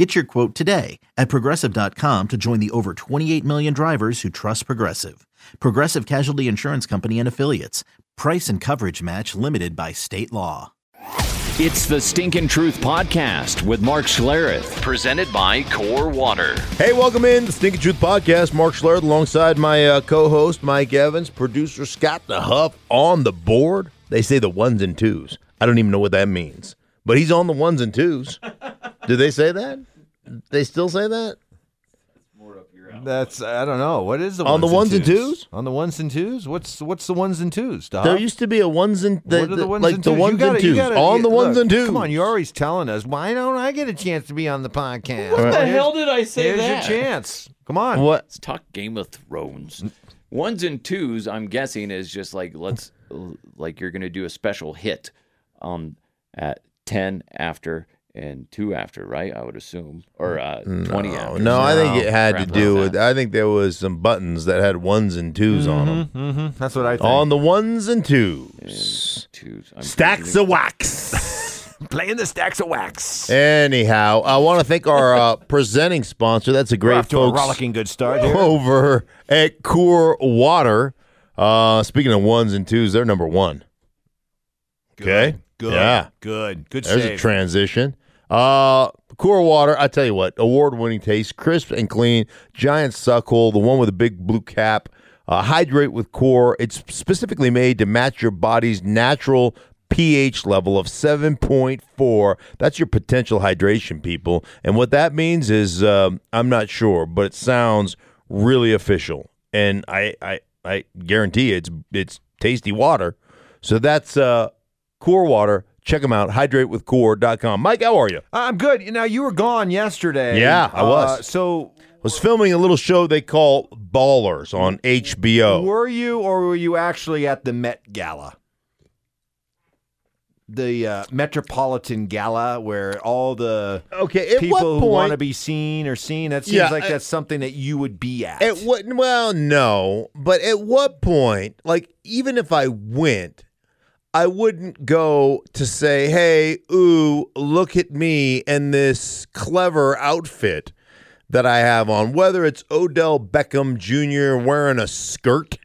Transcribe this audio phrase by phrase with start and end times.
[0.00, 4.64] Get your quote today at progressive.com to join the over 28 million drivers who trust
[4.64, 5.26] Progressive.
[5.58, 7.84] Progressive Casualty Insurance Company and Affiliates.
[8.16, 10.72] Price and coverage match limited by state law.
[11.58, 16.58] It's the Stinkin' Truth Podcast with Mark Schlereth, presented by Core Water.
[16.78, 18.54] Hey, welcome in the Stinkin' Truth Podcast.
[18.54, 23.90] Mark Schlereth alongside my uh, co-host Mike Evans, producer Scott DeHuff on the board.
[24.08, 25.36] They say the ones and twos.
[25.60, 26.74] I don't even know what that means,
[27.04, 28.40] but he's on the ones and twos.
[29.10, 29.84] Do they say that?
[30.50, 31.34] They still say that?
[33.02, 34.02] That's I don't know.
[34.02, 35.48] What is the On the ones and twos?
[35.52, 36.46] On the ones and twos?
[36.46, 37.88] What's what's the ones and twos?
[37.88, 38.04] Doc?
[38.04, 40.10] There used to be a ones and the, what are the ones like and the
[40.12, 40.20] twos?
[40.20, 41.86] ones gotta, and twos gotta, on you- the ones and twos.
[41.86, 43.04] Come on, you're always telling us.
[43.04, 45.32] Why don't I get a chance to be on the podcast?
[45.32, 46.88] What the hell did I say Here's that?
[46.88, 47.48] your chance.
[47.64, 47.98] Come on.
[48.00, 48.26] What?
[48.26, 49.82] Let's talk Game of Thrones.
[50.30, 52.92] Ones and twos, I'm guessing, is just like let's
[53.56, 55.10] like you're gonna do a special hit
[55.62, 55.96] um
[56.34, 59.34] at ten after and two after, right?
[59.34, 60.02] I would assume.
[60.18, 61.38] Or uh twenty No, after.
[61.42, 62.92] no, I think it had to do with.
[62.92, 63.02] that.
[63.10, 66.10] I think there was some buttons that had ones and 2s on them.
[66.14, 66.58] Mm-hmm.
[66.58, 67.04] That's what I think.
[67.04, 69.72] On the ones and twos, twos.
[69.76, 71.58] I'm stacks of wax.
[71.90, 73.30] Playing the stacks of wax.
[73.30, 76.52] Anyhow, I want to thank our uh, presenting sponsor.
[76.52, 78.36] That's a We're great off to a folks rollicking good start here.
[78.36, 80.94] over at Core Water.
[81.38, 83.64] Uh, speaking of ones and twos, they're number one.
[85.00, 85.36] Okay.
[85.56, 85.72] Good.
[85.72, 86.08] Yeah.
[86.20, 86.68] Good.
[86.68, 87.12] Good There's save.
[87.14, 87.96] a transition.
[88.30, 93.52] Uh, Core Water, I tell you what, award-winning taste, crisp and clean, giant suck hole,
[93.52, 94.88] the one with a big blue cap.
[95.28, 96.56] Uh, hydrate with Core.
[96.58, 99.54] It's specifically made to match your body's natural
[99.90, 102.36] pH level of 7.4.
[102.58, 104.44] That's your potential hydration, people.
[104.64, 107.96] And what that means is, um, I'm not sure, but it sounds
[108.28, 109.30] really official.
[109.52, 113.16] And I, I, I guarantee it's it's tasty water.
[113.60, 114.50] So that's uh,
[115.00, 115.64] Core Water.
[115.84, 116.30] Check them out.
[116.30, 117.60] HydrateWithCore.com.
[117.60, 118.20] Mike, how are you?
[118.32, 118.82] I'm good.
[118.92, 120.40] Now you were gone yesterday.
[120.40, 121.20] Yeah, I was.
[121.20, 125.62] Uh, so was filming a little show they call Ballers on HBO.
[125.64, 128.36] Were you or were you actually at the Met Gala?
[130.52, 135.86] The uh, Metropolitan Gala, where all the Okay, people who point- want to be seen
[135.86, 136.32] are seen.
[136.32, 138.42] That seems Yeah, like I- that's something that you would be at.
[138.42, 138.82] At what?
[138.84, 141.60] Well, no, but at what point?
[141.64, 143.44] Like, even if I went,
[144.12, 150.72] I wouldn't go to say, "Hey, ooh, look at me and this clever outfit
[151.28, 154.44] that I have on." Whether it's Odell Beckham Jr.
[154.44, 155.58] wearing a skirt,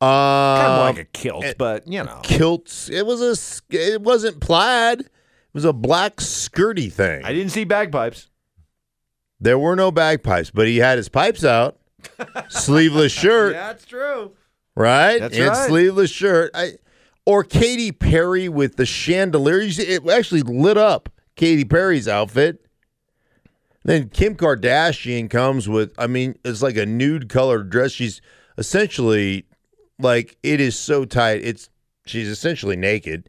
[0.00, 2.88] uh, kind of like a kilt, but you know, kilts.
[2.88, 3.76] It was a.
[3.76, 5.00] It wasn't plaid.
[5.00, 5.08] It
[5.52, 7.24] was a black skirty thing.
[7.24, 8.28] I didn't see bagpipes.
[9.40, 11.78] There were no bagpipes, but he had his pipes out.
[12.48, 13.54] Sleeveless shirt.
[13.54, 14.32] Yeah, that's true.
[14.76, 15.18] right?
[15.18, 15.66] That's and right.
[15.68, 16.50] sleeveless shirt.
[16.54, 16.74] I,
[17.26, 19.60] or Katy Perry with the chandelier.
[19.62, 22.60] It actually lit up Katy Perry's outfit.
[23.84, 27.92] Then Kim Kardashian comes with, I mean, it's like a nude colored dress.
[27.92, 28.22] She's
[28.56, 29.44] essentially
[29.98, 31.42] like it is so tight.
[31.44, 31.68] It's
[32.06, 33.28] she's essentially naked.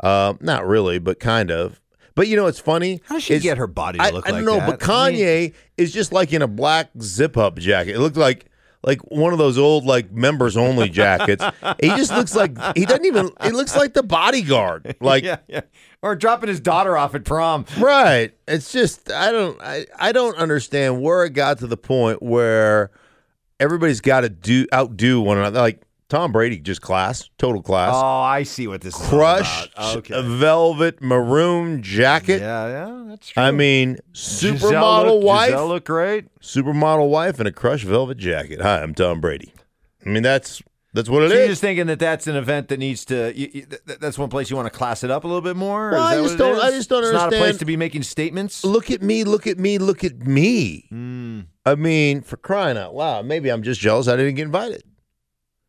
[0.00, 1.80] Uh, not really, but kind of.
[2.14, 3.00] But you know, it's funny.
[3.06, 4.78] How does she get her body to I, look I don't know, that?
[4.78, 7.94] but I mean- Kanye is just like in a black zip up jacket.
[7.94, 8.46] It looked like
[8.84, 11.44] like one of those old like members only jackets.
[11.80, 13.30] he just looks like he doesn't even.
[13.42, 14.96] He looks like the bodyguard.
[15.04, 15.62] Like yeah, yeah.
[16.02, 17.66] Or dropping his daughter off at prom.
[17.78, 18.32] right.
[18.46, 22.90] It's just I don't I I don't understand where it got to the point where
[23.60, 25.60] everybody's got to do outdo one another.
[25.60, 25.82] Like
[26.14, 27.92] Tom Brady, just class, total class.
[27.92, 29.02] Oh, I see what this is.
[29.02, 29.72] all Crushed.
[29.96, 30.14] Okay.
[30.14, 32.40] a velvet maroon jacket.
[32.40, 33.42] Yeah, yeah, that's true.
[33.42, 35.50] I mean, Gisele supermodel look- wife.
[35.50, 36.40] Gisele look great.
[36.40, 38.60] supermodel wife in a crushed velvet jacket.
[38.60, 39.52] Hi, I'm Tom Brady.
[40.06, 41.38] I mean, that's that's what it So is.
[41.40, 43.36] you're just thinking that that's an event that needs to.
[43.36, 43.66] You, you,
[43.98, 45.90] that's one place you want to class it up a little bit more.
[45.90, 47.32] Well, Is I just don't- I just don't understand.
[47.32, 48.64] it's not a place to be making statements.
[48.64, 50.86] look at me, look at me, look at me.
[50.90, 51.40] Hmm.
[51.66, 54.84] I mean, for crying out loud, maybe I'm just jealous I didn't get invited.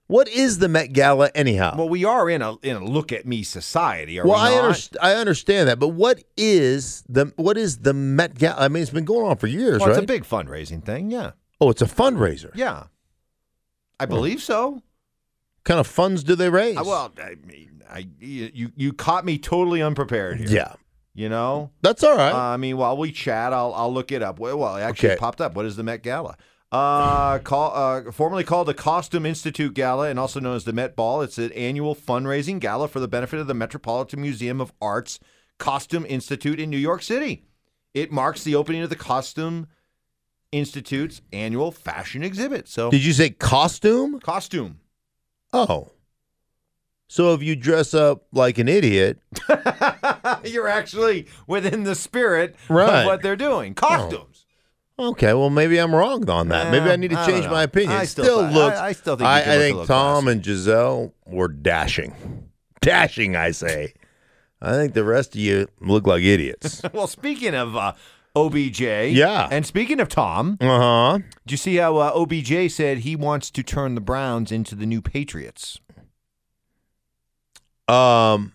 [0.08, 1.76] What is the Met Gala anyhow?
[1.78, 4.20] Well, we are in a in a look at me society.
[4.20, 7.94] Are well, we I, underst- I understand that, but what is the what is the
[7.94, 8.56] Met Gala?
[8.60, 9.98] I mean, it's been going on for years, Well, right?
[9.98, 11.10] it's a big fundraising thing.
[11.10, 12.52] Yeah, oh, it's a fundraiser.
[12.56, 12.84] yeah.
[14.00, 14.72] I believe so.
[14.72, 14.84] What
[15.64, 16.76] kind of funds do they raise?
[16.78, 20.50] I, well, I mean, I you you caught me totally unprepared here.
[20.50, 20.74] yeah,
[21.14, 21.72] you know.
[21.82, 22.34] that's all right.
[22.34, 24.38] Uh, I mean, while we chat, I'll I'll look it up.
[24.38, 25.18] Well, well it actually Okay.
[25.20, 25.56] popped up.
[25.56, 26.36] What is the Met Gala?
[26.72, 30.96] Uh, call, uh, formerly called the Costume Institute Gala and also known as the Met
[30.96, 31.22] Ball.
[31.22, 35.20] It's an annual fundraising gala for the benefit of the Metropolitan Museum of Art's
[35.58, 37.46] Costume Institute in New York City.
[37.94, 39.68] It marks the opening of the Costume
[40.52, 42.68] Institute's annual fashion exhibit.
[42.68, 44.20] So, Did you say costume?
[44.20, 44.80] costume.
[45.54, 45.92] Oh.
[47.08, 49.20] So if you dress up like an idiot,
[50.44, 53.02] You're actually within the spirit Right.
[53.02, 53.76] of what they're doing.
[53.76, 54.35] Costumes.
[54.98, 56.72] Okay, well maybe I'm wrong on that.
[56.72, 57.52] maybe I Um, need to I don't change know.
[57.52, 57.92] my opinion.
[57.92, 58.78] I It still still, thought- looks.
[58.78, 62.50] I- I still think you I, I think Tom and Gisele were dashing,
[62.82, 63.36] dashing.
[63.36, 63.94] I say.
[64.62, 66.82] I think the rest of you look like idiots.
[66.94, 67.94] Well, speaking of uh,
[68.38, 69.50] OBJ, Yeah.
[69.52, 71.18] and speaking of Tom, uh huh.
[71.46, 74.86] did you see how uh, OBJ said he wants to turn the Browns into the
[74.86, 75.80] new Patriots?
[77.88, 78.54] Um,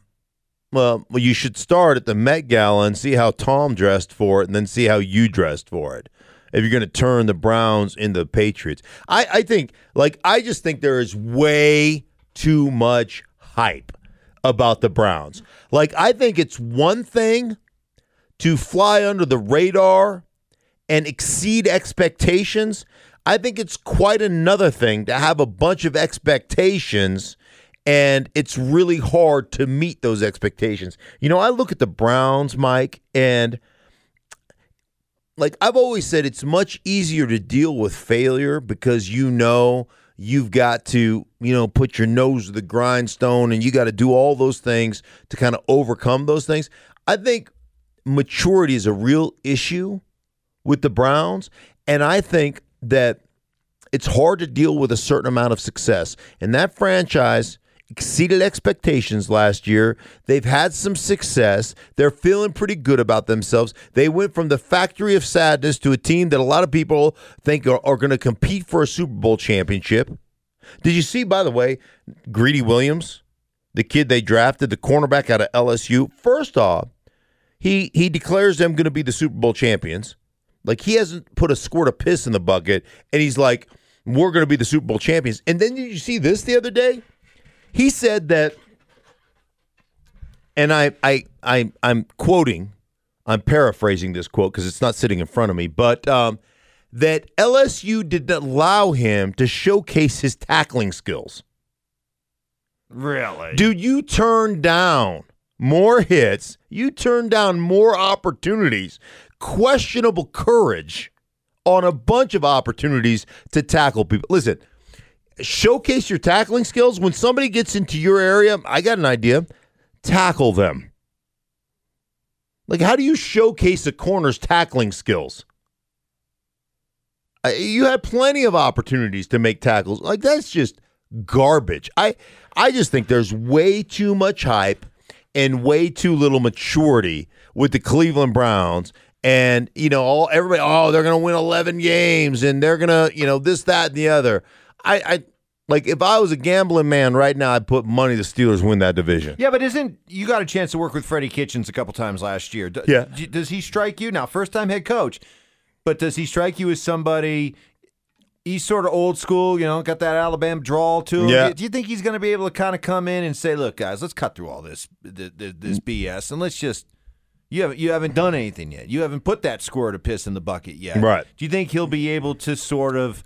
[0.72, 4.42] well, well, you should start at the Met Gala and see how Tom dressed for
[4.42, 6.08] it, and then see how you dressed for it.
[6.52, 10.40] If you're going to turn the Browns into the Patriots, I, I think, like, I
[10.40, 12.04] just think there is way
[12.34, 13.92] too much hype
[14.42, 15.42] about the Browns.
[15.70, 17.56] Like, I think it's one thing
[18.38, 20.24] to fly under the radar
[20.88, 22.84] and exceed expectations.
[23.26, 27.36] I think it's quite another thing to have a bunch of expectations
[27.86, 30.98] and it's really hard to meet those expectations.
[31.20, 33.58] You know, I look at the Browns, Mike, and
[35.36, 40.50] like I've always said, it's much easier to deal with failure because you know you've
[40.50, 44.12] got to, you know, put your nose to the grindstone and you got to do
[44.12, 46.68] all those things to kind of overcome those things.
[47.06, 47.50] I think
[48.04, 50.00] maturity is a real issue
[50.62, 51.48] with the Browns,
[51.86, 53.20] and I think that
[53.92, 56.16] it's hard to deal with a certain amount of success.
[56.40, 57.58] And that franchise
[57.90, 59.96] exceeded expectations last year.
[60.26, 61.74] They've had some success.
[61.96, 63.74] They're feeling pretty good about themselves.
[63.94, 67.16] They went from the factory of sadness to a team that a lot of people
[67.42, 70.10] think are, are going to compete for a Super Bowl championship.
[70.82, 71.78] Did you see, by the way,
[72.30, 73.22] Greedy Williams,
[73.74, 76.12] the kid they drafted, the cornerback out of LSU?
[76.12, 76.88] First off,
[77.58, 80.16] he he declares them going to be the Super Bowl champions.
[80.64, 83.68] Like he hasn't put a squirt of piss in the bucket, and he's like,
[84.06, 86.56] "We're going to be the Super Bowl champions." And then did you see this the
[86.56, 87.02] other day?
[87.72, 88.54] He said that,
[90.56, 92.72] and I I I I'm quoting,
[93.26, 96.38] I'm paraphrasing this quote because it's not sitting in front of me, but um,
[96.92, 101.42] that LSU did not allow him to showcase his tackling skills.
[102.88, 103.54] Really?
[103.54, 105.22] Dude, you turn down
[105.58, 108.98] more hits, you turn down more opportunities,
[109.38, 111.12] questionable courage
[111.64, 114.26] on a bunch of opportunities to tackle people.
[114.30, 114.58] Listen,
[115.40, 117.00] showcase your tackling skills.
[117.00, 119.46] When somebody gets into your area, I got an idea.
[120.02, 120.92] Tackle them.
[122.68, 125.44] Like, how do you showcase a corner's tackling skills?
[127.56, 130.00] You had plenty of opportunities to make tackles.
[130.02, 130.80] Like that's just
[131.24, 131.88] garbage.
[131.96, 132.16] I
[132.54, 134.84] I just think there's way too much hype
[135.34, 138.92] and way too little maturity with the Cleveland Browns.
[139.24, 143.26] And you know, all everybody, oh, they're gonna win eleven games, and they're gonna, you
[143.26, 144.42] know, this, that, and the other.
[144.84, 145.22] I, I
[145.68, 148.78] like if I was a gambling man right now, I'd put money the Steelers win
[148.80, 149.36] that division.
[149.38, 152.22] Yeah, but isn't you got a chance to work with Freddie Kitchens a couple times
[152.22, 152.70] last year?
[152.70, 153.04] D- Yeah.
[153.04, 154.26] d- Does he strike you now?
[154.26, 155.20] First time head coach,
[155.84, 157.54] but does he strike you as somebody?
[158.44, 161.28] He's sort of old school, you know, got that Alabama drawl to him.
[161.28, 161.52] Yeah.
[161.52, 163.54] Do you think he's going to be able to kind of come in and say,
[163.54, 165.84] "Look, guys, let's cut through all this th- th- this mm.
[166.06, 166.86] BS and let's just
[167.50, 168.88] you haven't you haven't done anything yet.
[168.88, 170.96] You haven't put that squirt of piss in the bucket yet.
[171.02, 171.26] Right.
[171.36, 173.22] Do you think he'll be able to sort of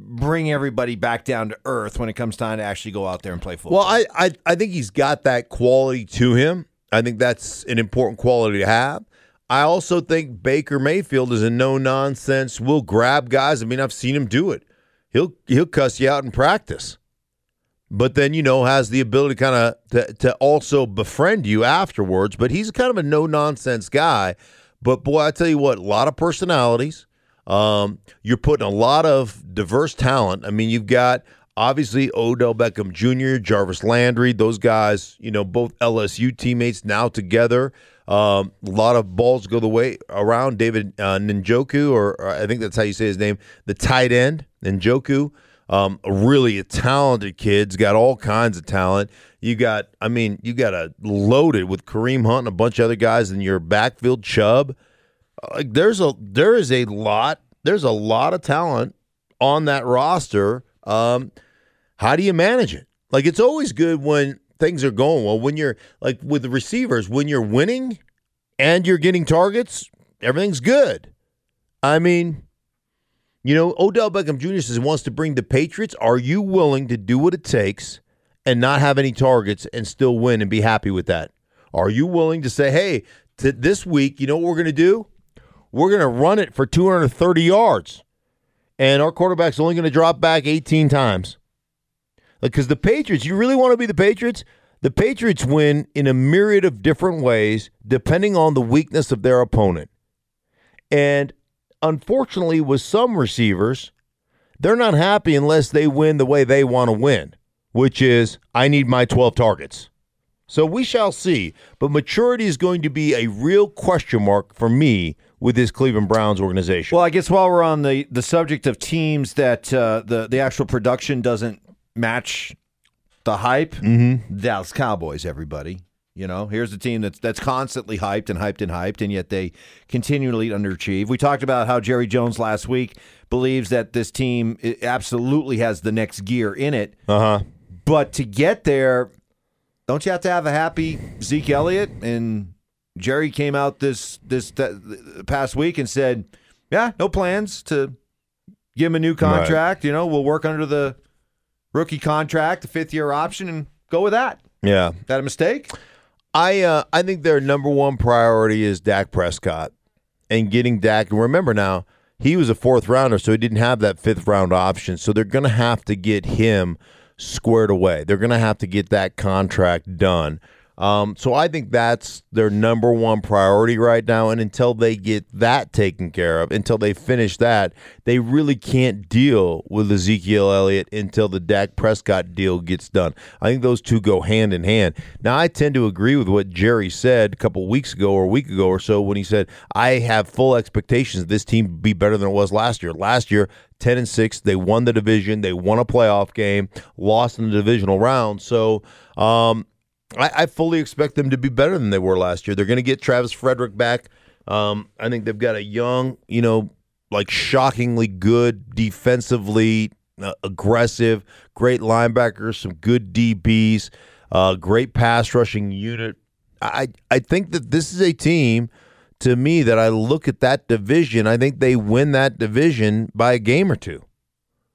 [0.00, 3.32] bring everybody back down to earth when it comes time to actually go out there
[3.32, 3.80] and play football?
[3.80, 6.66] Well, I, I I think he's got that quality to him.
[6.92, 9.04] I think that's an important quality to have.
[9.50, 12.60] I also think Baker Mayfield is a no nonsense.
[12.60, 13.62] Will grab guys.
[13.62, 14.62] I mean, I've seen him do it.
[15.10, 16.98] He'll he'll cuss you out in practice,
[17.90, 22.36] but then you know has the ability kind of to, to also befriend you afterwards.
[22.36, 24.34] But he's kind of a no nonsense guy.
[24.82, 27.06] But boy, I tell you what, a lot of personalities.
[27.48, 30.44] Um, you're putting a lot of diverse talent.
[30.44, 31.24] I mean, you've got
[31.56, 37.72] obviously Odell Beckham Jr., Jarvis Landry, those guys, you know, both LSU teammates now together.
[38.06, 42.46] Um, a lot of balls go the way around David uh, Njoku, or, or I
[42.46, 45.32] think that's how you say his name, the tight end, Njoku.
[45.68, 49.10] Um, really a talented kid's got all kinds of talent.
[49.40, 52.86] You got, I mean, you got a loaded with Kareem Hunt and a bunch of
[52.86, 54.22] other guys in your backfield.
[54.22, 54.74] Chubb,
[55.54, 58.94] like there's a there is a lot there's a lot of talent
[59.40, 60.64] on that roster.
[60.84, 61.32] Um,
[61.96, 62.86] how do you manage it?
[63.10, 65.38] Like it's always good when things are going well.
[65.38, 67.98] When you're like with the receivers, when you're winning
[68.58, 69.90] and you're getting targets,
[70.20, 71.12] everything's good.
[71.82, 72.42] I mean,
[73.44, 74.60] You know, Odell Beckham Jr.
[74.60, 75.94] says wants to bring the Patriots.
[76.00, 78.00] Are you willing to do what it takes
[78.44, 81.30] and not have any targets and still win and be happy with that?
[81.72, 83.04] Are you willing to say, hey,
[83.38, 85.06] to this week, you know what we're going to do?
[85.70, 88.02] We're going to run it for 230 yards,
[88.78, 91.36] and our quarterback's only going to drop back 18 times.
[92.40, 94.44] Because the Patriots, you really want to be the Patriots?
[94.80, 99.40] The Patriots win in a myriad of different ways depending on the weakness of their
[99.40, 99.90] opponent.
[100.90, 101.32] And
[101.82, 103.90] unfortunately, with some receivers,
[104.60, 107.34] they're not happy unless they win the way they want to win,
[107.72, 109.90] which is I need my 12 targets.
[110.46, 111.54] So we shall see.
[111.78, 116.08] But maturity is going to be a real question mark for me with this Cleveland
[116.08, 116.96] Browns organization.
[116.96, 120.40] Well, I guess while we're on the, the subject of teams that uh, the the
[120.40, 121.60] actual production doesn't
[121.94, 122.54] match
[123.24, 124.36] the hype, mm-hmm.
[124.36, 125.80] Dallas Cowboys, everybody.
[126.14, 129.28] You know, here's a team that's that's constantly hyped and hyped and hyped, and yet
[129.28, 129.52] they
[129.86, 131.06] continually underachieve.
[131.06, 132.96] We talked about how Jerry Jones last week
[133.30, 136.94] believes that this team absolutely has the next gear in it.
[137.06, 137.44] Uh huh.
[137.84, 139.12] But to get there,
[139.86, 141.90] don't you have to have a happy Zeke Elliott?
[142.02, 142.54] And
[142.98, 144.52] Jerry came out this this
[145.26, 146.24] past week and said,
[146.70, 147.94] "Yeah, no plans to
[148.76, 149.78] give him a new contract.
[149.78, 149.84] Right.
[149.84, 150.96] You know, we'll work under the
[151.72, 155.70] rookie contract, the fifth year option, and go with that." Yeah, Is that a mistake?
[156.34, 159.72] I uh, I think their number one priority is Dak Prescott
[160.28, 161.10] and getting Dak.
[161.10, 161.86] And remember now,
[162.18, 164.96] he was a fourth rounder, so he didn't have that fifth round option.
[164.98, 166.76] So they're going to have to get him
[167.16, 168.04] squared away.
[168.04, 170.40] They're going to have to get that contract done.
[170.78, 174.30] Um, so I think that's their number one priority right now.
[174.30, 177.72] And until they get that taken care of, until they finish that,
[178.04, 183.12] they really can't deal with Ezekiel Elliott until the Dak Prescott deal gets done.
[183.42, 184.94] I think those two go hand in hand.
[185.20, 188.28] Now, I tend to agree with what Jerry said a couple weeks ago or a
[188.28, 192.16] week ago or so when he said, I have full expectations this team be better
[192.16, 192.92] than it was last year.
[192.92, 193.48] Last year,
[193.80, 197.56] 10 and 6, they won the division, they won a playoff game, lost in the
[197.56, 198.40] divisional round.
[198.40, 198.82] So,
[199.16, 199.66] um,
[200.16, 202.54] I, I, fully expect them to be better than they were last year.
[202.54, 204.08] They're going to get Travis Frederick back.
[204.46, 206.70] Um, I think they've got a young, you know,
[207.10, 211.24] like shockingly good defensively, uh, aggressive,
[211.54, 213.90] great linebackers, some good DBs,
[214.32, 216.16] uh, great pass rushing unit.
[216.60, 218.68] I I think that this is a team
[219.20, 221.26] to me that I look at that division.
[221.26, 224.04] I think they win that division by a game or two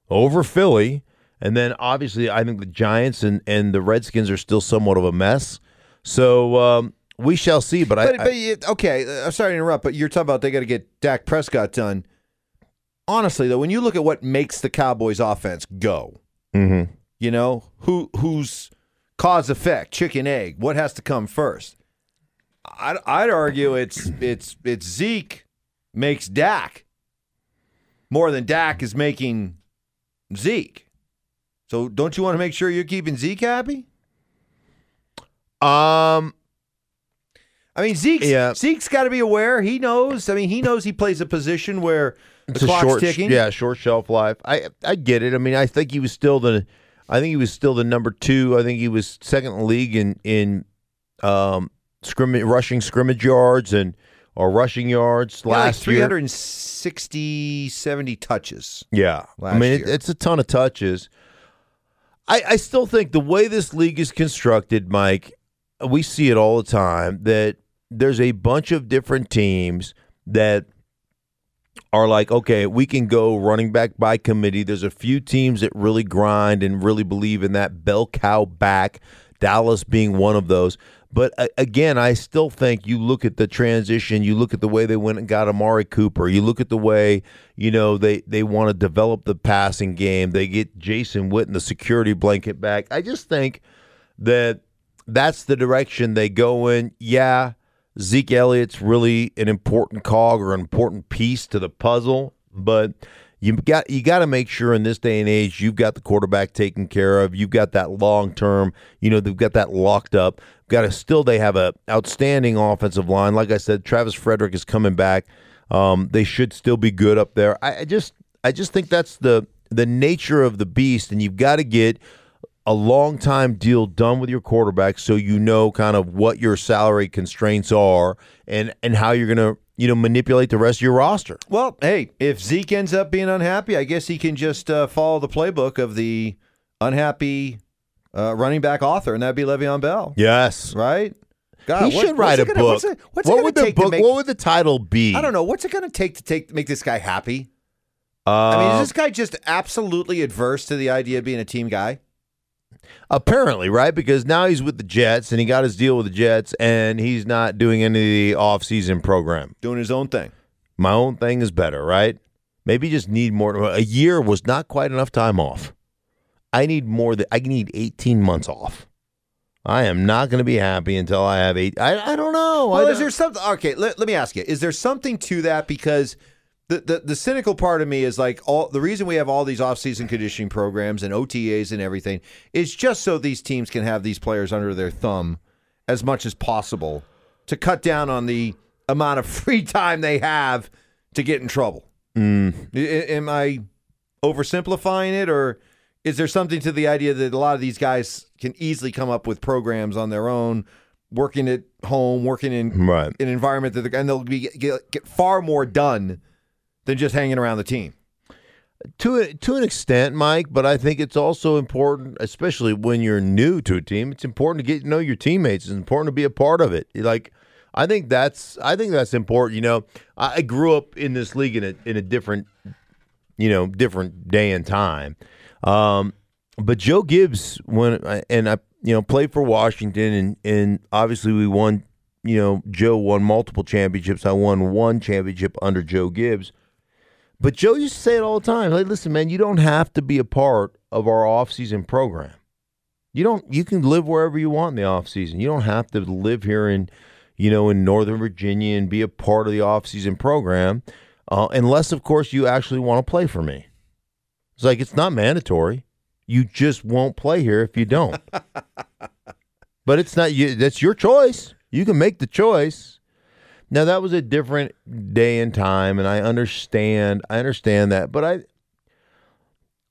[0.08, 1.02] over Philly
[1.44, 5.04] and then obviously, I think the Giants and, and the Redskins are still somewhat of
[5.04, 5.60] a mess.
[6.02, 7.84] So um, we shall see.
[7.84, 10.50] But, but, I, but you, okay, I'm sorry to interrupt, but you're talking about they
[10.50, 12.06] got to get Dak Prescott done.
[13.06, 16.18] Honestly, though, when you look at what makes the Cowboys' offense go,
[16.54, 16.90] mm-hmm.
[17.20, 18.70] you know who who's
[19.18, 21.76] cause effect, chicken egg, what has to come first?
[22.64, 25.44] I'd, I'd argue it's it's it's Zeke
[25.92, 26.86] makes Dak
[28.10, 29.58] more than Dak is making
[30.34, 30.83] Zeke.
[31.70, 33.86] So don't you want to make sure you're keeping Zeke happy?
[35.60, 36.34] Um,
[37.74, 38.54] I mean Zeke's yeah.
[38.54, 39.62] Zeke's got to be aware.
[39.62, 40.28] He knows.
[40.28, 42.16] I mean, he knows he plays a position where
[42.46, 43.30] the it's clock's short, ticking.
[43.30, 44.36] Yeah, short shelf life.
[44.44, 45.34] I I get it.
[45.34, 46.66] I mean, I think he was still the.
[47.08, 48.58] I think he was still the number two.
[48.58, 50.64] I think he was second in the league in in
[51.22, 51.70] um
[52.02, 53.96] scrimmage rushing scrimmage yards and
[54.36, 58.84] or rushing yards last like 360 70 touches.
[58.90, 59.26] Yeah.
[59.42, 61.08] I mean, it, it's a ton of touches.
[62.26, 65.32] I, I still think the way this league is constructed, Mike,
[65.86, 67.56] we see it all the time that
[67.90, 69.94] there's a bunch of different teams
[70.26, 70.66] that
[71.92, 74.62] are like, okay, we can go running back by committee.
[74.62, 79.00] There's a few teams that really grind and really believe in that bell cow back,
[79.38, 80.78] Dallas being one of those.
[81.14, 84.68] But uh, again, I still think you look at the transition, you look at the
[84.68, 87.22] way they went and got Amari Cooper, you look at the way,
[87.54, 90.32] you know, they, they want to develop the passing game.
[90.32, 92.88] They get Jason Witten the security blanket back.
[92.90, 93.60] I just think
[94.18, 94.62] that
[95.06, 96.90] that's the direction they go in.
[96.98, 97.52] Yeah,
[98.00, 102.92] Zeke Elliott's really an important cog or an important piece to the puzzle, but
[103.38, 106.00] you got you got to make sure in this day and age you've got the
[106.00, 107.34] quarterback taken care of.
[107.34, 108.72] You've got that long term.
[109.00, 110.40] You know they've got that locked up.
[110.74, 113.32] Got to still they have a outstanding offensive line.
[113.32, 115.24] Like I said, Travis Frederick is coming back.
[115.70, 117.64] Um, they should still be good up there.
[117.64, 118.12] I, I just
[118.42, 122.00] I just think that's the the nature of the beast, and you've got to get
[122.66, 126.56] a long time deal done with your quarterback so you know kind of what your
[126.56, 128.16] salary constraints are
[128.48, 131.38] and and how you're going to you know, manipulate the rest of your roster.
[131.48, 135.20] Well, hey, if Zeke ends up being unhappy, I guess he can just uh, follow
[135.20, 136.36] the playbook of the
[136.80, 137.58] unhappy
[138.16, 140.14] uh, running back author, and that'd be Le'Veon Bell.
[140.16, 141.14] Yes, right.
[141.66, 142.72] God, he what, should write a gonna, book.
[142.72, 143.90] What's it, what's what would the book?
[143.90, 145.14] Make, what would the title be?
[145.14, 145.42] I don't know.
[145.44, 147.48] What's it going to take to take make this guy happy?
[148.26, 151.44] I mean, Uh, is this guy just absolutely adverse to the idea of being a
[151.44, 152.00] team guy?
[153.10, 153.94] Apparently, right?
[153.94, 157.00] Because now he's with the Jets and he got his deal with the Jets and
[157.00, 157.98] he's not doing any
[158.32, 159.54] of the offseason program.
[159.60, 160.32] Doing his own thing.
[160.78, 162.18] My own thing is better, right?
[162.64, 163.56] Maybe just need more.
[163.56, 165.73] A year was not quite enough time off.
[166.54, 167.16] I need more.
[167.16, 168.86] Than, I need 18 months off.
[169.66, 171.80] I am not going to be happy until I have eight.
[171.80, 172.68] I, I don't know.
[172.68, 173.42] Well, don't- is there something?
[173.54, 175.66] Okay, let, let me ask you: Is there something to that?
[175.66, 176.16] Because
[176.68, 179.44] the, the the cynical part of me is like all the reason we have all
[179.44, 182.20] these off-season conditioning programs and OTAs and everything
[182.52, 185.38] is just so these teams can have these players under their thumb
[185.88, 187.02] as much as possible
[187.46, 188.54] to cut down on the
[188.88, 190.70] amount of free time they have
[191.14, 191.84] to get in trouble.
[192.16, 192.68] Mm.
[192.74, 193.60] I- Am I
[194.22, 195.58] oversimplifying it, or
[196.04, 199.08] is there something to the idea that a lot of these guys can easily come
[199.10, 200.64] up with programs on their own,
[201.10, 203.12] working at home, working in Right.
[203.18, 206.20] an environment that and they'll be get, get far more done
[206.84, 207.94] than just hanging around the team.
[208.98, 213.20] to a, to an extent, Mike, but I think it's also important, especially when you're
[213.20, 214.12] new to a team.
[214.12, 215.64] It's important to get to know your teammates.
[215.64, 216.88] It's important to be a part of it.
[216.94, 217.32] Like,
[217.72, 219.54] I think that's I think that's important.
[219.56, 219.84] You know,
[220.18, 222.46] I I grew up in this league in a in a different,
[223.38, 225.16] you know, different day and time.
[225.64, 226.12] Um,
[226.56, 227.94] but Joe Gibbs, when
[228.30, 231.84] and I, you know, played for Washington, and and obviously we won.
[232.26, 234.24] You know, Joe won multiple championships.
[234.24, 236.52] I won one championship under Joe Gibbs.
[237.38, 238.70] But Joe used to say it all the time.
[238.70, 242.32] Like, listen, man, you don't have to be a part of our off-season program.
[243.12, 243.44] You don't.
[243.52, 245.38] You can live wherever you want in the off-season.
[245.38, 246.88] You don't have to live here in,
[247.36, 250.82] you know, in Northern Virginia and be a part of the off-season program,
[251.30, 253.66] uh, unless, of course, you actually want to play for me.
[254.54, 255.84] It's like it's not mandatory.
[256.26, 258.20] You just won't play here if you don't.
[259.86, 260.54] but it's not you.
[260.54, 261.54] That's your choice.
[261.70, 263.00] You can make the choice.
[263.70, 264.74] Now that was a different
[265.12, 267.22] day and time, and I understand.
[267.28, 268.38] I understand that, but I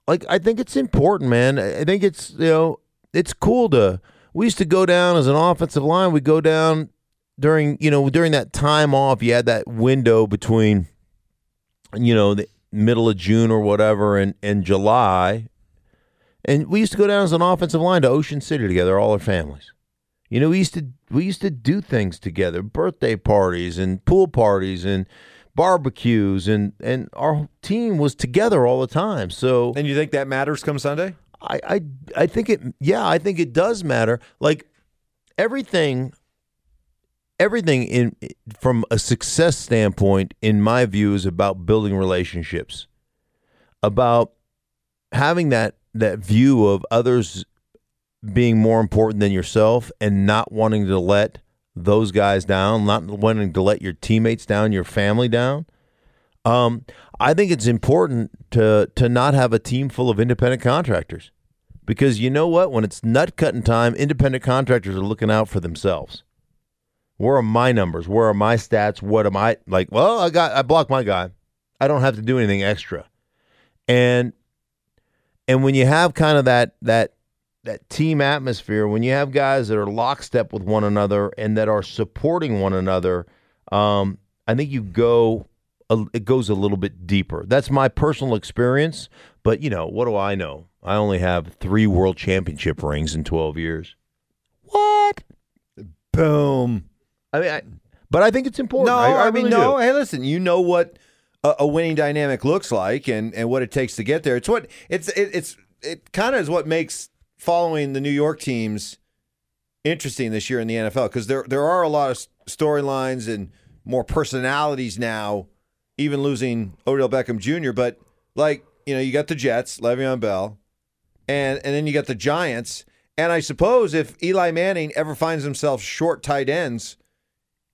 [0.07, 0.25] like.
[0.29, 1.59] I think it's important, man.
[1.59, 2.79] I I think it's you know
[3.13, 3.99] it's cool to.
[4.33, 6.11] We used to go down as an offensive line.
[6.11, 6.89] We go down
[7.39, 9.21] during you know during that time off.
[9.21, 10.87] You had that window between
[11.95, 15.47] you know the middle of June or whatever and and July,
[16.45, 19.11] and we used to go down as an offensive line to Ocean City together, all
[19.11, 19.71] our families.
[20.29, 24.27] You know, we used to we used to do things together, birthday parties and pool
[24.27, 25.05] parties and
[25.55, 29.29] barbecues and and our team was together all the time.
[29.29, 31.15] So And you think that matters come Sunday?
[31.41, 31.81] I I
[32.15, 34.19] I think it yeah, I think it does matter.
[34.39, 34.67] Like
[35.37, 36.13] everything
[37.43, 38.15] everything in
[38.57, 42.87] from a success standpoint in my view is about building relationships.
[43.83, 44.31] About
[45.11, 47.43] having that that view of others
[48.31, 51.39] being more important than yourself and not wanting to let
[51.75, 55.65] those guys down, not wanting to let your teammates down, your family down.
[56.45, 56.85] Um,
[57.19, 61.31] I think it's important to to not have a team full of independent contractors
[61.85, 62.71] because you know what?
[62.71, 66.23] When it's nut cutting time, independent contractors are looking out for themselves.
[67.17, 68.07] Where are my numbers?
[68.07, 69.01] Where are my stats?
[69.01, 69.91] What am I like?
[69.91, 71.31] Well, I got I blocked my guy.
[71.79, 73.05] I don't have to do anything extra.
[73.87, 74.33] And
[75.47, 77.13] and when you have kind of that that
[77.63, 81.69] that team atmosphere, when you have guys that are lockstep with one another and that
[81.69, 83.25] are supporting one another,
[83.71, 85.47] um, I think you go
[85.89, 87.45] a, it goes a little bit deeper.
[87.47, 89.07] That's my personal experience,
[89.43, 90.67] but you know, what do I know?
[90.81, 93.95] I only have 3 world championship rings in 12 years.
[94.63, 95.23] What?
[96.11, 96.89] Boom.
[97.33, 97.61] I mean, I,
[98.09, 98.87] but I think it's important.
[98.87, 99.77] No, I, I, I mean, really no.
[99.77, 99.83] do.
[99.83, 100.97] Hey, listen, you know what
[101.43, 104.35] a, a winning dynamic looks like, and and what it takes to get there.
[104.35, 108.39] It's what it's it, it's it kind of is what makes following the New York
[108.39, 108.97] teams
[109.83, 113.51] interesting this year in the NFL because there there are a lot of storylines and
[113.83, 115.47] more personalities now.
[115.97, 117.99] Even losing Odell Beckham Jr., but
[118.35, 120.57] like you know, you got the Jets, Le'Veon Bell,
[121.27, 122.85] and and then you got the Giants.
[123.15, 126.97] And I suppose if Eli Manning ever finds himself short tight ends,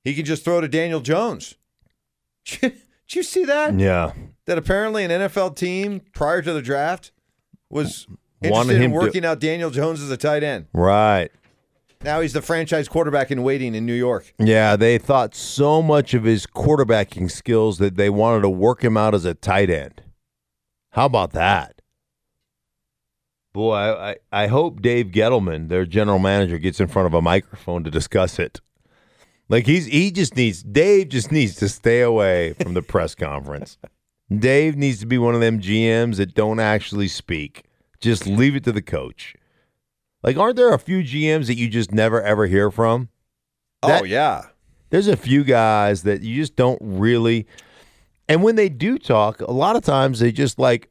[0.09, 1.55] he can just throw to Daniel Jones.
[2.45, 2.73] Did
[3.09, 3.79] you see that?
[3.79, 4.13] Yeah.
[4.45, 7.11] That apparently an NFL team prior to the draft
[7.69, 8.07] was
[8.41, 10.65] interested in him to- working out Daniel Jones as a tight end.
[10.73, 11.29] Right.
[12.01, 14.33] Now he's the franchise quarterback in waiting in New York.
[14.39, 18.97] Yeah, they thought so much of his quarterbacking skills that they wanted to work him
[18.97, 20.01] out as a tight end.
[20.93, 21.81] How about that?
[23.53, 27.21] Boy, I, I, I hope Dave Gettleman, their general manager, gets in front of a
[27.21, 28.61] microphone to discuss it.
[29.49, 33.77] Like he's he just needs Dave just needs to stay away from the press conference.
[34.37, 37.63] Dave needs to be one of them GMs that don't actually speak.
[37.99, 39.35] Just leave it to the coach.
[40.21, 43.09] Like, aren't there a few GMs that you just never ever hear from?
[43.81, 44.43] oh yeah.
[44.89, 47.47] there's a few guys that you just don't really
[48.27, 50.89] And when they do talk, a lot of times they just like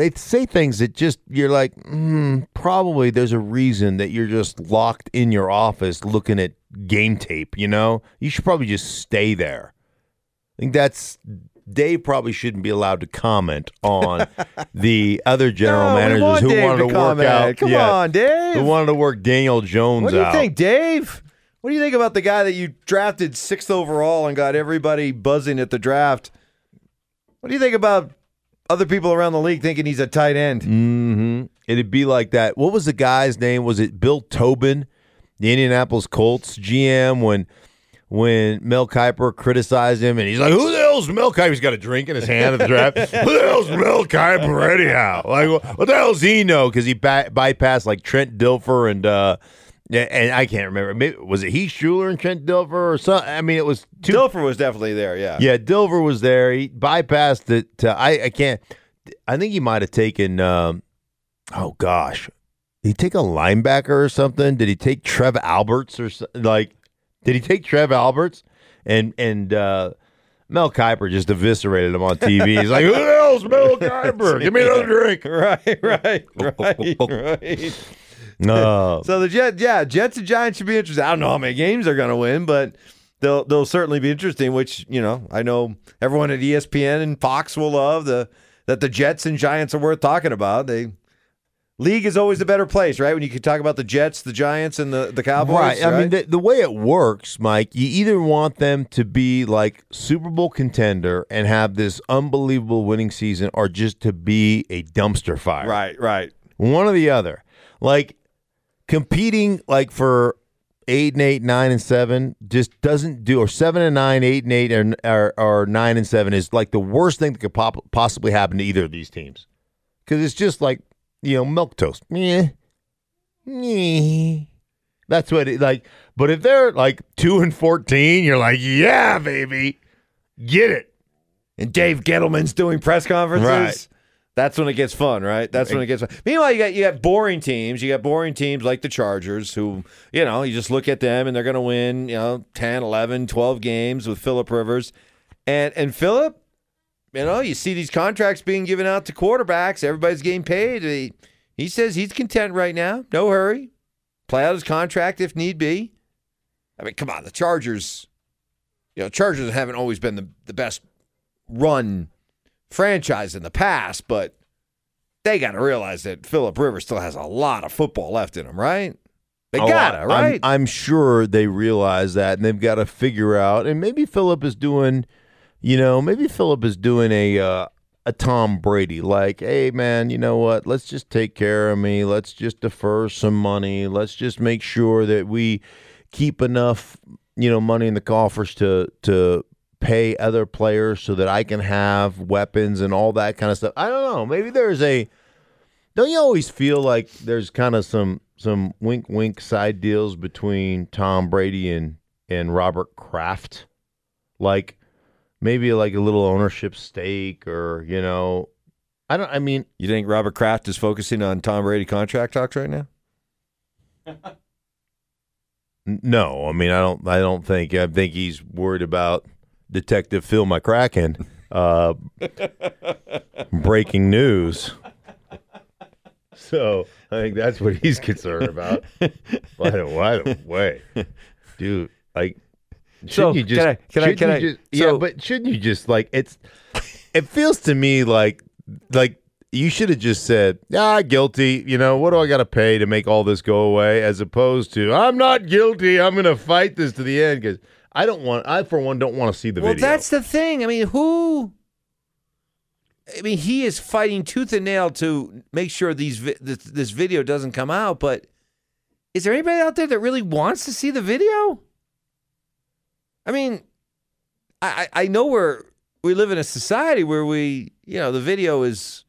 [0.00, 4.58] they say things that just you're like, mm, probably there's a reason that you're just
[4.58, 6.52] locked in your office looking at
[6.86, 7.58] game tape.
[7.58, 9.74] You know, you should probably just stay there.
[10.56, 11.18] I think that's
[11.70, 14.26] Dave probably shouldn't be allowed to comment on
[14.74, 17.56] the other general No, managers who Dave wanted to, to work out.
[17.58, 18.54] Come yeah, on, Dave.
[18.54, 20.04] Who wanted to work Daniel Jones out.
[20.04, 20.32] What do you out.
[20.32, 21.22] think, Dave?
[21.60, 25.12] What do you think about the guy that you drafted sixth overall and got everybody
[25.12, 26.30] buzzing at the draft?
[27.40, 28.12] What do you think about
[28.70, 30.62] other people around the league thinking he's a tight end?
[30.62, 32.56] hmm It'd be like that.
[32.58, 33.64] What was the guy's name?
[33.64, 34.86] Was it Bill Tobin,
[35.38, 37.46] the Indianapolis Colts GM, when
[38.08, 41.72] when Mel Kiper criticized him and he's like, "Who the hell's Mel Kiper?" He's got
[41.72, 42.98] a drink in his hand at the draft.
[42.98, 45.22] Who the hell's Mel Kiper anyhow?
[45.24, 46.68] Like, what, the hell does he know?
[46.68, 49.06] Because he ba- bypassed like Trent Dilfer and.
[49.06, 49.36] uh
[49.90, 50.94] yeah, and I can't remember.
[50.94, 53.28] Maybe, was it Heath Shuler and Trent Dilfer or something?
[53.28, 55.36] I mean, it was two Dilfer was definitely there, yeah.
[55.40, 56.52] yeah, Dilfer was there.
[56.52, 57.76] He bypassed it.
[57.78, 58.60] To, I I can't.
[59.26, 60.38] I think he might have taken.
[60.38, 60.84] Um,
[61.52, 62.30] oh gosh,
[62.84, 64.54] did he take a linebacker or something?
[64.54, 66.76] Did he take Trev Alberts or like?
[67.24, 68.44] Did he take Trev Alberts?
[68.86, 69.94] And and uh,
[70.48, 72.60] Mel Kiper just eviscerated him on TV.
[72.60, 74.40] He's like, "Who the hell's Mel Kiper?
[74.40, 77.84] Give me another drink." Right, right, right, right.
[78.40, 81.04] No, So the Jets, yeah, Jets and Giants should be interesting.
[81.04, 82.74] I don't know how many games they're going to win, but
[83.20, 84.52] they'll they'll certainly be interesting.
[84.52, 88.28] Which you know, I know everyone at ESPN and Fox will love the
[88.66, 90.66] that the Jets and Giants are worth talking about.
[90.66, 90.92] They
[91.80, 93.14] league is always a better place, right?
[93.14, 95.54] When you can talk about the Jets, the Giants, and the the Cowboys.
[95.54, 95.84] Right.
[95.84, 99.84] I mean, the, the way it works, Mike, you either want them to be like
[99.90, 105.38] Super Bowl contender and have this unbelievable winning season, or just to be a dumpster
[105.38, 105.68] fire.
[105.68, 106.32] right, right.
[106.58, 107.42] One or the other.
[107.80, 108.16] Like
[108.90, 110.36] competing like for
[110.88, 113.38] eight and eight, nine and seven, just doesn't do.
[113.38, 116.72] Or seven and nine, eight and eight, or or, or nine and seven is like
[116.72, 119.46] the worst thing that could pop, possibly happen to either of these teams
[120.04, 120.80] because it's just like
[121.22, 122.02] you know milk toast.
[122.10, 122.48] Meh.
[123.46, 124.40] Meh.
[125.06, 125.86] That's what it like.
[126.16, 129.80] But if they're like two and fourteen, you're like, yeah, baby,
[130.44, 130.92] get it.
[131.56, 133.48] And Dave Gettleman's doing press conferences.
[133.48, 133.88] Right.
[134.36, 135.50] That's when it gets fun, right?
[135.50, 136.10] That's when it gets fun.
[136.24, 137.82] Meanwhile, you got you got boring teams.
[137.82, 141.26] You got boring teams like the Chargers who, you know, you just look at them
[141.26, 144.92] and they're going to win, you know, 10, 11, 12 games with Philip Rivers.
[145.46, 146.40] And and Philip,
[147.12, 150.82] you know, you see these contracts being given out to quarterbacks, everybody's getting paid.
[150.84, 151.12] He,
[151.56, 153.04] he says he's content right now.
[153.12, 153.70] No hurry.
[154.28, 155.92] Play out his contract if need be.
[156.78, 158.06] I mean, come on, the Chargers,
[158.94, 160.82] you know, Chargers haven't always been the, the best
[161.48, 162.08] run
[162.70, 164.36] franchise in the past, but
[165.24, 168.46] they got to realize that Philip Rivers still has a lot of football left in
[168.46, 168.96] him, right?
[169.52, 170.40] They Oh, gotta, I- I'm- right?
[170.42, 173.66] I'm, sure they realize that, and they've got to figure out.
[173.66, 175.04] And maybe Philip is doing,
[175.60, 177.66] you know, maybe Philip is doing a uh,
[178.06, 180.66] a Tom Brady, like, hey man, you know what?
[180.66, 182.04] Let's just take care of me.
[182.04, 183.86] Let's just defer some money.
[183.88, 185.60] Let's just make sure that we
[186.10, 186.96] keep enough,
[187.36, 189.44] you know, money in the coffers to to
[189.80, 193.72] pay other players so that I can have weapons and all that kind of stuff.
[193.76, 194.26] I don't know.
[194.26, 195.08] Maybe there's a
[195.96, 200.86] don't you always feel like there's kind of some some wink wink side deals between
[200.86, 201.96] Tom Brady and
[202.28, 203.66] and Robert Kraft?
[204.38, 204.78] Like
[205.40, 208.50] maybe like a little ownership stake or, you know,
[209.08, 212.54] I don't I mean, you think Robert Kraft is focusing on Tom Brady contract talks
[212.54, 212.86] right now?
[215.86, 216.46] no.
[216.48, 219.26] I mean, I don't I don't think I think he's worried about
[219.70, 221.94] Detective Phil McCracken uh
[223.52, 224.72] breaking news.
[226.34, 228.82] So, I think that's what he's concerned about.
[228.98, 230.82] By the, by the way,
[231.58, 232.36] dude, like,
[233.06, 233.60] shouldn't So, you just?
[233.60, 236.38] can I- can I- can I- just- yeah, but shouldn't you just like it's?
[237.12, 238.42] It feels to me like
[238.92, 239.20] like
[239.52, 242.78] you should have just said, "Ah, guilty." You know, what do I got to pay
[242.78, 244.02] to make all this go away?
[244.02, 246.00] As opposed to, "I'm not guilty.
[246.00, 247.58] I'm going to fight this to the end." Because
[247.92, 248.46] I don't want.
[248.46, 249.88] I for one don't want to see the well, video.
[249.88, 250.62] that's the thing.
[250.62, 251.52] I mean, who?
[253.16, 256.90] I mean, he is fighting tooth and nail to make sure these vi- this, this
[256.90, 257.98] video doesn't come out.
[257.98, 258.26] But
[259.14, 261.60] is there anybody out there that really wants to see the video?
[263.26, 263.64] I mean,
[264.62, 265.62] I I I know we're
[266.04, 269.04] we live in a society where we you know the video is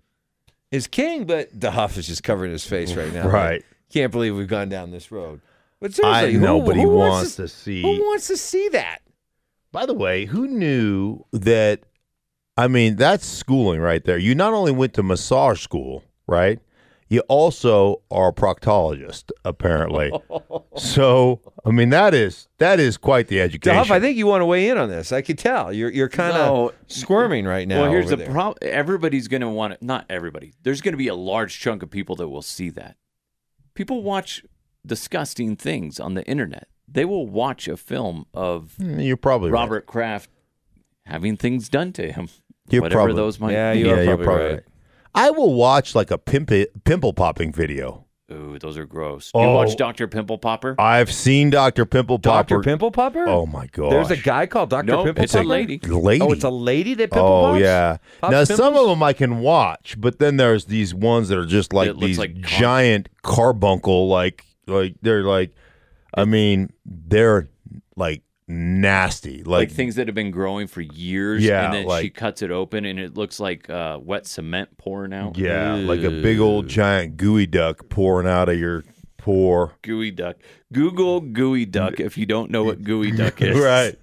[0.72, 3.28] is king, but DeHuff is just covering his face right now.
[3.28, 3.64] right.
[3.92, 5.42] Can't believe we've gone down this road.
[5.82, 7.82] But I seriously, know, who, but he who wants to, to see.
[7.82, 9.00] Who wants to see that?
[9.74, 11.82] By the way, who knew that?
[12.58, 14.18] I mean, that's schooling right there.
[14.18, 16.60] You not only went to massage school, right?
[17.12, 20.14] you also are a proctologist, apparently.
[20.78, 23.76] so, I mean, that is that is quite the education.
[23.76, 25.12] Duff, I think you want to weigh in on this.
[25.12, 26.72] I could tell you're you're kind of No.
[26.88, 27.82] squirming right now.
[27.82, 28.58] well, here's over the problem.
[28.62, 29.84] Everybody's going to want it.
[29.84, 32.96] not everybody, there's going to be a large chunk of people that will see that.
[33.74, 34.46] People watch
[34.86, 36.68] disgusting things on the internet.
[36.88, 39.60] They will watch a film of Mm, You're probably right.
[39.60, 40.30] Robert Kraft
[41.06, 42.28] having things done to him.
[42.70, 43.80] You're whatever probably- those might Yeah, be.
[43.80, 44.52] you Yeah, are you're probably, probably right.
[44.54, 44.64] right.
[45.14, 48.06] I will watch like a pimple pimple popping video.
[48.32, 49.30] Ooh, those are gross.
[49.36, 49.56] You Oh.
[49.56, 50.08] watch Dr.
[50.08, 50.74] Pimple Popper?
[50.80, 51.86] I've seen Dr.
[51.86, 52.56] Pimple Popper.
[52.56, 52.64] Dr.
[52.64, 53.28] Pimple Popper?
[53.28, 53.92] Oh my god.
[53.92, 54.86] There's a guy called Dr.
[54.86, 55.82] No, Pimple it's a lady.
[55.86, 56.24] lady.
[56.24, 57.60] Oh, it's a lady that pimple Oh pops?
[57.62, 57.98] yeah.
[58.22, 61.46] Pops now some of them I can watch, but then there's these ones that are
[61.46, 65.52] just like It these like con- giant carbuncle, like like they're like,
[66.14, 67.50] I mean, they're
[67.96, 71.44] like nasty, like, like, things that have been growing for years.
[71.44, 75.14] Yeah, And then she cuts it open and it looks like uh, wet cement pouring
[75.14, 75.38] out.
[75.38, 78.84] yeah, like a big old giant geoduck pouring out of your
[79.18, 79.74] pore.
[79.84, 80.38] Gooey duck.
[80.74, 83.58] Google geoduck if you don't know what geoduck is.
[83.60, 83.98] Right.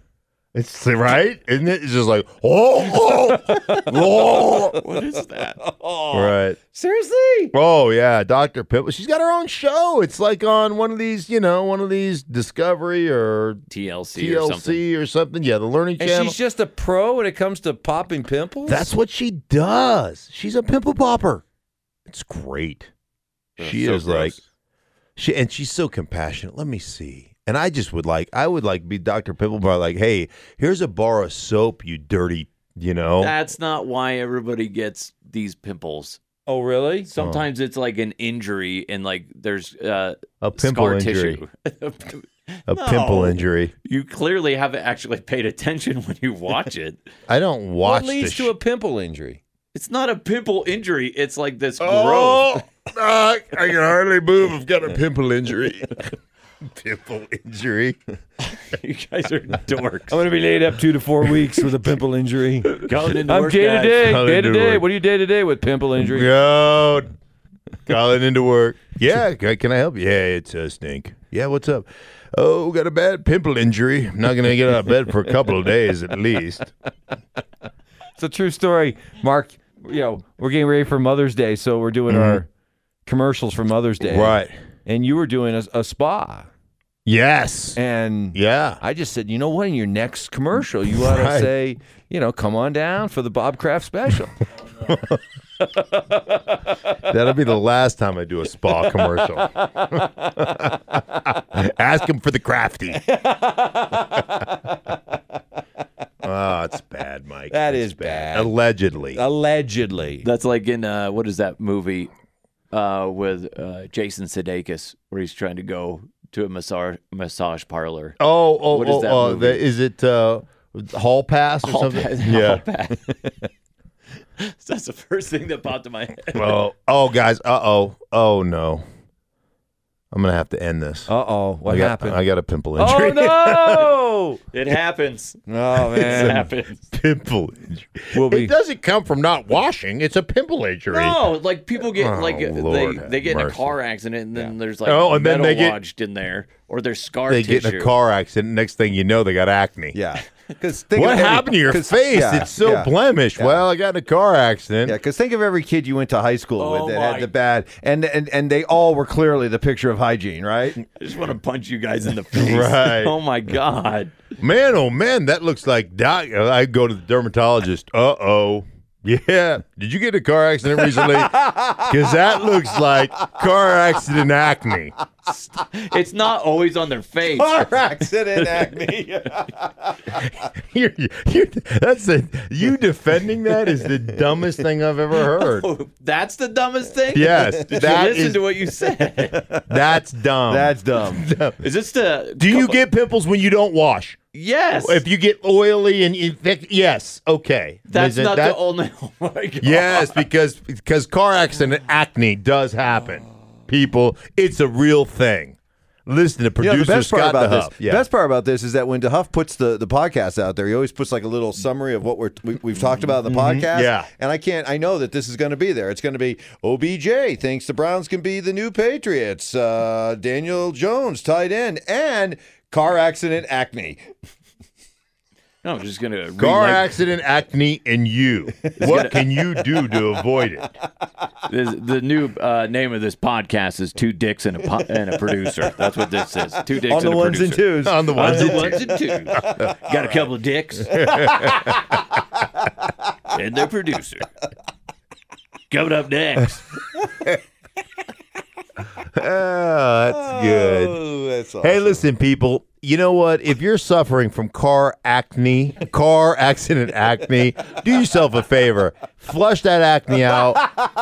[0.55, 1.83] It's right, isn't it?
[1.83, 4.81] It's just like oh, oh, oh.
[4.85, 5.57] What is that?
[5.81, 6.21] Oh.
[6.21, 6.57] right.
[6.73, 7.51] Seriously?
[7.55, 8.91] Oh yeah, Doctor Pimple.
[8.91, 10.01] She's got her own show.
[10.01, 14.53] It's like on one of these, you know, one of these Discovery or TLC, or
[14.53, 14.75] something.
[14.75, 15.43] TLC or something.
[15.43, 16.25] Yeah, the Learning And Channel.
[16.27, 18.71] she's just a pro when it comes to popping pimples?
[18.71, 20.29] That's what she does.
[20.33, 21.45] She's a pimple popper.
[22.07, 22.91] It's great.
[23.61, 24.33] Ugh, she so is like
[25.15, 26.57] she and she's so compassionate.
[26.57, 27.35] Let me see.
[27.49, 29.33] And I just would like I would like be Dr.
[29.33, 33.23] Pimple Popper like, hey, here's a bar of soap, you dirty, you know.
[33.23, 36.21] That's not why everybody gets these pimples.
[36.47, 37.07] Oh, really?
[37.07, 41.49] Sometimes it's like an injury and like there's uh, a pimple scar injury.
[41.65, 42.23] tissue.
[42.67, 43.75] A pimple injury.
[43.85, 46.97] You clearly haven't actually paid attention when you watch it.
[47.29, 49.45] I don't watch What leads the to a pimple injury?
[49.75, 51.09] It's not a pimple injury.
[51.09, 51.93] It's like this growth.
[51.93, 52.63] Oh,
[52.97, 54.53] I can hardly move.
[54.53, 55.83] I've got a pimple injury.
[56.75, 57.97] pimple injury.
[58.83, 60.03] you guys are dorks.
[60.03, 62.61] I'm going to be laid up two to four weeks with a pimple injury.
[62.63, 63.85] Calling into I'm work, day to guys.
[63.85, 64.73] day, Calling day to into day.
[64.73, 64.83] work.
[64.83, 66.21] What do you day to day with pimple injury?
[66.21, 67.03] Go.
[67.87, 68.77] Calling into work.
[68.99, 70.05] Yeah, can can I help you?
[70.05, 71.15] Yeah, it's a stink.
[71.31, 71.87] Yeah, what's up?
[72.37, 74.07] Oh, got a bad pimple injury.
[74.07, 76.63] I'm not going to get out of bed for a couple of days at least.
[78.15, 79.55] It's a true story, Mark.
[79.87, 82.23] You know, we're getting ready for Mother's Day, so we're doing mm-hmm.
[82.23, 82.49] our
[83.07, 84.19] commercials for Mother's Day.
[84.19, 84.51] Right.
[84.89, 86.47] And you were doing a, a spa.
[87.05, 87.77] Yes.
[87.77, 88.79] And Yeah.
[88.83, 89.69] I just said, you know what?
[89.69, 91.79] In your next commercial, you ought to say,
[92.11, 94.29] you know, come on down for the Bob Kraft special.
[95.59, 99.39] That'll be the last time I do a spa commercial.
[101.79, 102.95] Ask him for the crafty.
[106.23, 107.53] oh, it's bad, Mike.
[107.53, 108.39] That It's is bad.
[108.41, 109.17] Allegedly.
[109.17, 110.23] Allegedly.
[110.25, 112.11] That's like in uh, what is that movie
[112.73, 116.03] uh, with uh, Jason Sudeikis where he's trying to go
[116.33, 118.17] to a massage massage parlor.
[118.21, 120.43] Oh, oh, What is oh, that oh, the- is it uh,
[120.93, 122.03] Hall Pass or Hall something?
[122.03, 122.57] Pass- yeah.
[122.59, 122.97] Pass.
[124.67, 126.21] That's the first thing that popped in my head.
[126.37, 127.41] oh, oh, guys.
[127.45, 127.97] Uh oh.
[128.13, 128.83] Oh no.
[130.11, 131.09] I'm gonna have to end this.
[131.09, 131.59] Uh oh.
[131.61, 132.13] What I got, happened?
[132.17, 132.97] I got a pimple injury.
[132.99, 133.27] oh, injury.
[133.27, 134.39] no.
[134.53, 135.37] It happens.
[135.47, 135.51] oh,
[135.91, 136.81] man, It happens.
[136.91, 137.87] pimple injury.
[138.17, 140.01] We'll be- It doesn't come from not washing.
[140.01, 140.97] It's a pimple injury.
[140.97, 144.37] No, like people get Oh, like Lord they they get in a car accident and
[144.37, 147.31] then there's like Oh, and then metal they get- lodged in there or there's scar
[147.31, 147.61] They tissue.
[147.61, 148.55] get in a car accident.
[148.55, 149.93] Next thing you know, they got acne.
[149.95, 150.21] Yeah.
[150.61, 152.23] Because What happened to your face?
[152.25, 153.39] it's so blemished.
[153.39, 154.89] Well, I got in a car accident.
[154.91, 157.07] Yeah, because think of every kid you went to high school Oh with that my-
[157.13, 160.75] had the bad, and, and and they all were clearly the picture of hygiene, right?
[160.77, 162.51] I just want to punch you guys in the face.
[162.57, 163.05] Right.
[163.05, 164.11] Oh my god.
[164.41, 166.33] Man, oh man, that looks like doc.
[166.33, 167.91] I go to the dermatologist.
[167.93, 168.65] Uh oh.
[169.05, 169.59] Yeah.
[169.79, 171.15] Did you get a car accident recently?
[171.15, 174.93] Because that looks like car accident acne.
[175.95, 177.39] It's not always on their face.
[177.39, 179.15] Car accident acne.
[180.73, 180.93] You're,
[181.27, 181.47] you're,
[181.81, 185.65] that's a, you defending that is the dumbest thing I've ever heard.
[185.65, 187.15] Oh, That's the dumbest thing.
[187.17, 189.65] Yes, Did that you listen is- to what you said?
[189.69, 190.55] That's dumb.
[190.55, 191.17] That's dumb.
[191.63, 192.35] Is this the?
[192.37, 194.17] Do you get pimples when you don't wash?
[194.33, 194.89] Yes.
[194.89, 197.81] If you get oily and infect, yes, okay.
[197.87, 198.93] That's Is it not that- the only.
[199.03, 199.61] Oh my god.
[199.63, 203.27] Yes, because because car accident acne does happen.
[203.69, 205.55] People, it's a real thing.
[206.11, 207.69] Listen to You producer know, the best part Scott about DeHuff.
[207.73, 207.93] this, Yeah.
[207.93, 210.73] best part about this is that when DeHuff puts the, the podcast out there, he
[210.75, 213.39] always puts like a little summary of what we're we, we've talked about in the
[213.39, 213.61] podcast.
[213.61, 213.83] Mm-hmm.
[213.83, 214.07] Yeah.
[214.19, 214.67] and I can't.
[214.67, 215.91] I know that this is going to be there.
[215.91, 219.55] It's going to be OBJ thinks the Browns can be the new Patriots.
[219.55, 222.39] Uh, Daniel Jones tight end and
[222.71, 223.99] car accident acne.
[225.69, 228.51] No, I'm just gonna Car relay- accident, acne, and you.
[228.79, 230.79] What can you do to avoid it?
[231.51, 235.13] This, the new uh, name of this podcast is Two Dicks and a po- and
[235.13, 235.75] a Producer.
[235.77, 236.55] That's what this says.
[236.65, 237.83] Two Dicks On and the a ones and producer.
[237.83, 237.87] twos.
[237.87, 239.25] On the On ones the and ones and twos.
[239.93, 240.81] Got a couple of dicks.
[243.39, 244.21] and their producer.
[245.71, 246.63] Coming up next.
[249.17, 250.89] Oh, that's good.
[250.89, 251.69] Oh, that's awesome.
[251.69, 252.65] Hey, listen, people.
[252.81, 253.41] You know what?
[253.43, 258.95] If you're suffering from car acne, car accident acne, do yourself a favor.
[259.17, 260.57] Flush that acne out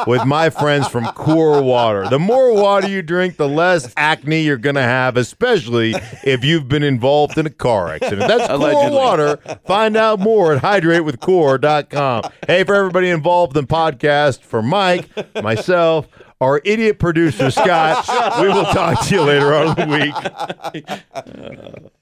[0.06, 2.08] with my friends from Core Water.
[2.08, 6.68] The more water you drink, the less acne you're going to have, especially if you've
[6.68, 8.26] been involved in a car accident.
[8.26, 8.90] That's Core.
[8.90, 9.36] Water.
[9.66, 12.30] Find out more at hydratewithcore.com.
[12.46, 15.08] Hey, for everybody involved in podcast, for Mike,
[15.42, 16.08] myself,
[16.40, 18.07] our idiot producer, Scott,
[18.40, 19.96] we will talk to you later on in the
[20.75, 21.83] week.